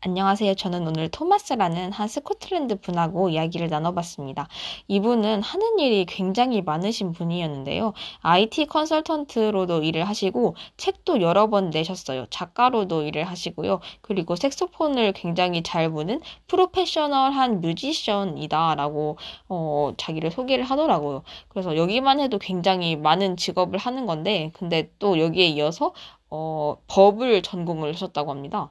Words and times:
안녕하세요. 0.00 0.54
저는 0.54 0.86
오늘 0.86 1.08
토마스라는 1.08 1.90
한 1.90 2.06
스코틀랜드 2.06 2.76
분하고 2.76 3.30
이야기를 3.30 3.66
나눠봤습니다. 3.66 4.46
이분은 4.86 5.42
하는 5.42 5.78
일이 5.80 6.04
굉장히 6.04 6.62
많으신 6.62 7.10
분이었는데요. 7.10 7.94
IT 8.20 8.66
컨설턴트로도 8.66 9.82
일을 9.82 10.04
하시고 10.04 10.54
책도 10.76 11.20
여러 11.20 11.48
번 11.48 11.70
내셨어요. 11.70 12.26
작가로도 12.30 13.02
일을 13.02 13.24
하시고요. 13.24 13.80
그리고 14.00 14.36
색소폰을 14.36 15.14
굉장히 15.14 15.64
잘 15.64 15.90
부는 15.90 16.20
프로페셔널한 16.46 17.60
뮤지션이다라고 17.60 19.18
어, 19.48 19.94
자기를 19.96 20.30
소개를 20.30 20.62
하더라고요. 20.62 21.24
그래서 21.48 21.76
여기만 21.76 22.20
해도 22.20 22.38
굉장히 22.38 22.94
많은 22.94 23.36
직업을 23.36 23.80
하는 23.80 24.06
건데 24.06 24.52
근데 24.54 24.92
또 25.00 25.18
여기에 25.18 25.46
이어서 25.46 25.92
어, 26.30 26.76
법을 26.86 27.42
전공을 27.42 27.94
하셨다고 27.94 28.30
합니다. 28.30 28.70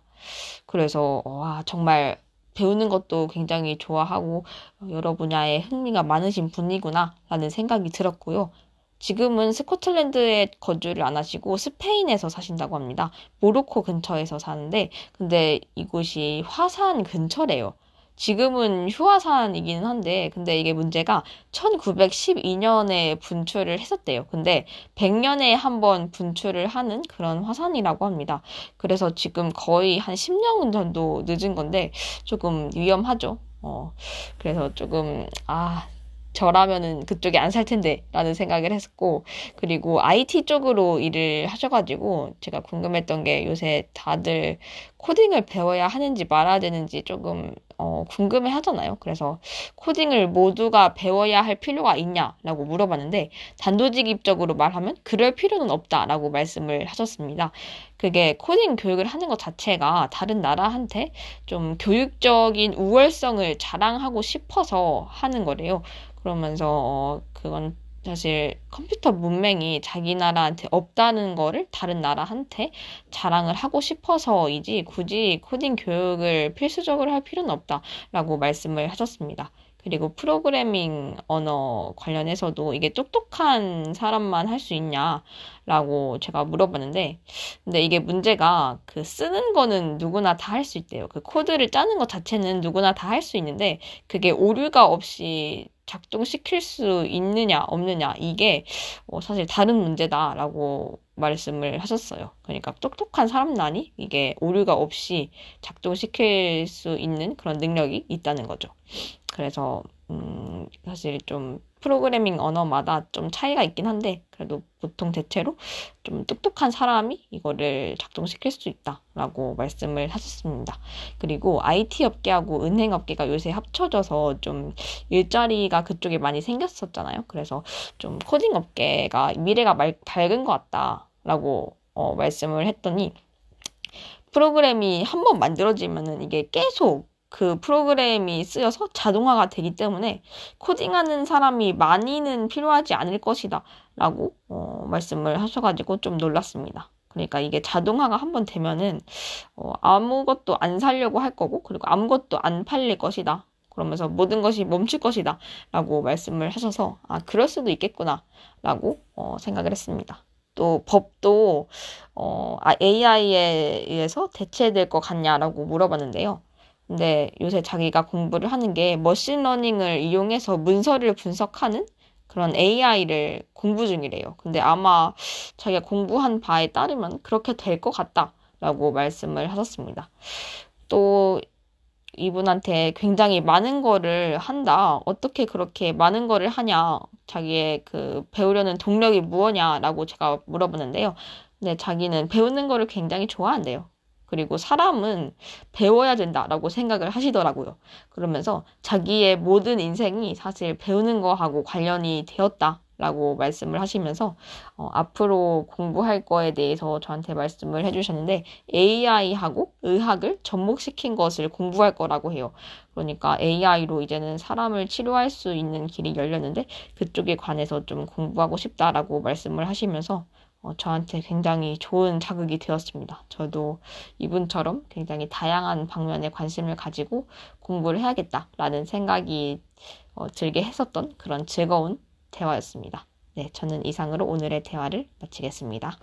그래서 0.66 1.22
와 1.26 1.64
정말 1.66 2.20
배우는 2.54 2.90
것도 2.90 3.28
굉장히 3.28 3.78
좋아하고 3.78 4.46
여러 4.90 5.16
분야에 5.16 5.60
흥미가 5.60 6.04
많으신 6.04 6.50
분이구나라는 6.50 7.50
생각이 7.52 7.90
들었고요. 7.90 8.52
지금은 9.00 9.52
스코틀랜드에 9.52 10.52
거주를 10.60 11.04
안 11.04 11.18
하시고 11.18 11.58
스페인에서 11.58 12.30
사신다고 12.30 12.76
합니다. 12.76 13.12
모로코 13.40 13.84
근처에서 13.84 14.40
사는데 14.40 14.90
근데 15.12 15.60
이곳이 15.76 16.44
화산 16.48 17.04
근처래요. 17.04 17.74
지금은 18.18 18.90
휴화산이기는 18.90 19.86
한데, 19.86 20.30
근데 20.34 20.60
이게 20.60 20.74
문제가 20.74 21.24
1912년에 21.52 23.20
분출을 23.22 23.80
했었대요. 23.80 24.26
근데 24.32 24.66
100년에 24.96 25.54
한 25.54 25.78
번 25.82 26.10
분출을 26.12 26.66
하는 26.68 27.04
그런 27.08 27.44
화산이라고 27.44 28.06
합니다. 28.06 28.42
그래서 28.78 29.14
지금 29.16 29.52
거의 29.54 30.00
한 30.00 30.16
10년 30.16 30.72
정도 30.74 31.24
늦은 31.28 31.54
건데, 31.56 31.92
조금 32.26 32.70
위험하죠. 32.76 33.38
어, 33.62 33.94
그래서 34.40 34.74
조금, 34.74 35.28
아, 35.48 35.88
저라면은 36.34 37.06
그쪽에 37.08 37.40
안 37.40 37.50
살 37.52 37.66
텐데 37.66 38.04
라는 38.12 38.34
생각을 38.36 38.72
했었고 38.72 39.26
그리고 39.56 40.02
IT 40.04 40.44
쪽으로 40.44 41.00
일을 41.00 41.48
하셔가지고 41.48 42.36
제가 42.42 42.60
궁금했던 42.60 43.24
게 43.24 43.46
요새 43.48 43.90
다들 43.96 44.60
코딩을 44.98 45.46
배워야 45.46 45.88
하는지 45.88 46.26
말아야 46.26 46.60
되는지 46.60 47.04
조금 47.04 47.54
어, 47.78 48.06
궁금해 48.10 48.50
하잖아요. 48.50 48.98
그래서 49.00 49.40
코딩을 49.76 50.30
모두가 50.30 50.96
배워야 50.96 51.42
할 51.44 51.56
필요가 51.56 51.96
있냐라고 51.96 52.66
물어봤는데 52.66 53.30
단도직입적으로 53.60 54.56
말하면 54.56 54.96
그럴 55.04 55.36
필요는 55.36 55.70
없다라고 55.70 56.32
말씀을 56.32 56.86
하셨습니다. 56.88 57.52
그게 57.98 58.36
코딩 58.38 58.78
교육을 58.78 59.06
하는 59.06 59.28
것 59.28 59.38
자체가 59.38 60.10
다른 60.12 60.42
나라한테 60.42 61.12
좀 61.46 61.78
교육적인 61.78 62.74
우월성을 62.74 63.58
자랑하고 63.60 64.22
싶어서 64.24 65.08
하는 65.10 65.46
거래요. 65.46 65.84
그러면서 66.16 66.66
어, 66.68 67.22
그건 67.34 67.76
사실 68.08 68.60
컴퓨터 68.72 69.12
문맹이 69.12 69.82
자기 69.82 70.16
나라한테 70.16 70.70
없다는 70.72 71.36
거를 71.36 71.68
다른 71.72 72.00
나라한테 72.02 72.72
자랑을 73.12 73.54
하고 73.54 73.82
싶어서이지 73.82 74.86
굳이 74.86 75.42
코딩 75.44 75.76
교육을 75.76 76.54
필수적으로 76.54 77.12
할 77.12 77.22
필요는 77.22 77.50
없다라고 77.50 78.38
말씀을 78.38 78.88
하셨습니다. 78.90 79.52
그리고 79.84 80.14
프로그래밍 80.16 81.16
언어 81.28 81.94
관련해서도 81.98 82.74
이게 82.74 82.90
똑똑한 82.94 83.94
사람만 83.94 84.48
할 84.48 84.60
수 84.60 84.74
있냐라고 84.74 86.20
제가 86.20 86.44
물어봤는데, 86.46 87.20
근데 87.64 87.82
이게 87.82 88.00
문제가 88.00 88.80
그 88.86 89.04
쓰는 89.04 89.54
거는 89.54 89.98
누구나 89.98 90.36
다 90.38 90.54
할 90.56 90.64
수 90.66 90.78
있대요. 90.78 91.08
그 91.10 91.22
코드를 91.22 91.70
짜는 91.70 91.98
것 92.00 92.10
자체는 92.10 92.62
누구나 92.62 92.94
다 92.94 93.10
할 93.10 93.22
수 93.22 93.38
있는데, 93.38 93.80
그게 94.08 94.32
오류가 94.32 94.86
없이 94.88 95.68
작동시킬 95.88 96.62
수 96.62 97.06
있느냐 97.08 97.64
없느냐 97.68 98.14
이게 98.20 98.66
어, 99.08 99.20
사실 99.22 99.48
다른 99.48 99.76
문제다라고 99.82 101.00
말씀을 101.16 101.80
하셨어요. 101.80 102.30
그러니까 102.44 102.74
똑똑한 102.80 103.28
사람만이 103.28 103.94
이게 103.98 104.36
오류가 104.40 104.74
없이 104.74 105.32
작동시킬 105.62 106.68
수 106.68 106.98
있는 106.98 107.36
그런 107.36 107.58
능력이 107.58 108.06
있다는 108.08 108.46
거죠. 108.46 108.70
그래서 109.34 109.82
음, 110.12 110.68
사실 110.86 111.20
좀 111.26 111.60
프로그래밍 111.88 112.42
언어마다 112.42 113.06
좀 113.14 113.32
차이가 113.32 113.64
있긴 113.64 113.88
한데 113.88 114.22
그래도 114.30 114.62
보통 114.82 115.14
대체로 115.14 115.56
좀 116.04 116.26
똑똑한 116.26 116.70
사람이 116.70 117.28
이거를 117.32 117.96
작동시킬 117.98 118.52
수 118.52 118.68
있다라고 118.68 119.56
말씀을 119.56 120.10
하셨습니다. 120.10 120.78
그리고 121.18 121.62
IT 121.64 122.04
업계하고 122.04 122.66
은행 122.66 122.92
업계가 122.92 123.30
요새 123.30 123.52
합쳐져서 123.52 124.42
좀 124.42 124.74
일자리가 125.10 125.86
그쪽에 125.86 126.18
많이 126.18 126.42
생겼었잖아요. 126.42 127.24
그래서 127.28 127.64
좀 128.00 128.20
코딩 128.20 128.54
업계가 128.54 129.36
미래가 129.38 129.74
말, 129.74 129.98
밝은 130.06 130.44
것 130.44 130.70
같다라고 130.70 131.78
어, 131.94 132.16
말씀을 132.16 132.68
했더니 132.68 133.14
프로그램이 134.34 135.04
한 135.04 135.24
번 135.24 135.40
만들어지면은 135.40 136.22
이게 136.22 136.50
계속 136.52 137.08
그 137.30 137.60
프로그램이 137.60 138.44
쓰여서 138.44 138.90
자동화가 138.94 139.50
되기 139.50 139.76
때문에 139.76 140.22
코딩하는 140.60 141.26
사람이 141.26 141.74
많이는 141.74 142.48
필요하지 142.48 142.94
않을 142.94 143.20
것이다 143.20 143.64
라고 143.96 144.36
어, 144.48 144.86
말씀을 144.88 145.42
하셔가지고 145.42 145.98
좀 145.98 146.18
놀랐습니다. 146.18 146.90
그러니까 147.10 147.40
이게 147.40 147.62
자동화가 147.62 148.16
한번 148.16 148.46
되면은 148.46 149.02
어, 149.56 149.74
아무것도 149.82 150.58
안 150.60 150.80
살려고 150.80 151.20
할 151.20 151.36
거고 151.36 151.64
그리고 151.64 151.84
아무것도 151.88 152.40
안 152.42 152.64
팔릴 152.64 152.98
것이다. 152.98 153.46
그러면서 153.70 154.08
모든 154.08 154.42
것이 154.42 154.66
멈출 154.66 155.00
것이다 155.00 155.38
라고 155.72 156.02
말씀을 156.02 156.50
하셔서 156.50 156.98
아 157.08 157.20
그럴 157.20 157.48
수도 157.48 157.70
있겠구나 157.70 158.24
라고 158.64 159.02
어, 159.16 159.38
생각을 159.40 159.72
했습니다. 159.72 160.24
또 160.56 160.84
법도 160.88 161.68
어, 162.16 162.58
아, 162.62 162.76
AI에 162.82 163.86
의해서 163.88 164.30
대체될 164.34 164.90
것 164.90 165.00
같냐라고 165.00 165.66
물어봤는데요. 165.66 166.42
근데 166.88 167.32
요새 167.42 167.62
자기가 167.62 168.06
공부를 168.06 168.52
하는 168.52 168.74
게 168.74 168.96
machine 168.98 169.37
learning을 169.37 170.00
이용해서 170.02 170.58
문서를 170.58 171.14
분석하는 171.16 171.86
그런 172.28 172.56
AI를 172.56 173.44
공부 173.54 173.88
중이래요. 173.88 174.36
근데 174.38 174.60
아마 174.60 175.14
자기가 175.58 175.82
공부한 175.86 176.40
바에 176.42 176.68
따르면 176.68 177.22
그렇게 177.24 177.54
될 177.54 177.82
것 177.82 177.92
같다라고 177.92 178.92
말씀을 178.94 179.52
하셨습니다. 179.52 180.10
또 180.90 181.42
이분한테 182.18 182.94
굉장히 182.96 183.42
많은 183.42 183.82
거를 183.82 184.38
한다. 184.40 185.00
어떻게 185.06 185.46
그렇게 185.46 185.94
많은 185.94 186.28
거를 186.28 186.50
하냐. 186.50 187.00
자기의 187.28 187.84
그 187.86 188.26
배우려는 188.32 188.78
동력이 188.78 189.22
무엇냐라고 189.22 190.06
제가 190.06 190.42
물어보는데요. 190.48 191.16
근데 191.60 191.78
자기는 191.78 192.28
배우는 192.30 192.68
거를 192.68 192.88
굉장히 192.88 193.28
좋아한대요. 193.28 193.90
그리고 194.28 194.58
사람은 194.58 195.34
배워야 195.72 196.16
된다라고 196.16 196.70
생각을 196.70 197.10
하시더라고요. 197.10 197.78
그러면서 198.10 198.66
자기의 198.82 199.38
모든 199.38 199.80
인생이 199.80 200.36
사실 200.36 200.78
배우는 200.78 201.22
거하고 201.22 201.64
관련이 201.64 202.26
되었다. 202.28 202.82
라고 202.98 203.36
말씀을 203.36 203.80
하시면서 203.80 204.36
어, 204.76 204.90
앞으로 204.94 205.68
공부할 205.72 206.26
거에 206.26 206.54
대해서 206.54 207.00
저한테 207.00 207.34
말씀을 207.34 207.86
해주셨는데 207.86 208.44
AI하고 208.74 209.74
의학을 209.84 210.40
접목시킨 210.44 211.16
것을 211.16 211.50
공부할 211.50 211.96
거라고 211.96 212.32
해요. 212.32 212.54
그러니까 212.94 213.38
AI로 213.40 214.02
이제는 214.02 214.38
사람을 214.38 214.88
치료할 214.88 215.30
수 215.30 215.54
있는 215.54 215.88
길이 215.88 216.16
열렸는데 216.16 216.66
그쪽에 216.96 217.36
관해서 217.36 217.86
좀 217.86 218.06
공부하고 218.06 218.58
싶다라고 218.58 219.22
말씀을 219.22 219.68
하시면서 219.68 220.26
어, 220.62 220.74
저한테 220.76 221.22
굉장히 221.22 221.78
좋은 221.78 222.20
자극이 222.20 222.58
되었습니다. 222.58 223.24
저도 223.30 223.80
이분처럼 224.18 224.84
굉장히 224.90 225.30
다양한 225.30 225.88
방면에 225.88 226.30
관심을 226.30 226.76
가지고 226.76 227.28
공부를 227.60 228.00
해야겠다라는 228.00 228.86
생각이 228.86 229.62
어, 230.16 230.28
들게 230.30 230.64
했었던 230.64 231.14
그런 231.18 231.46
즐거운 231.46 232.00
대화였습니다. 232.32 233.06
네, 233.36 233.50
저는 233.54 233.86
이상으로 233.86 234.26
오늘의 234.26 234.64
대화를 234.64 235.10
마치겠습니다. 235.20 235.98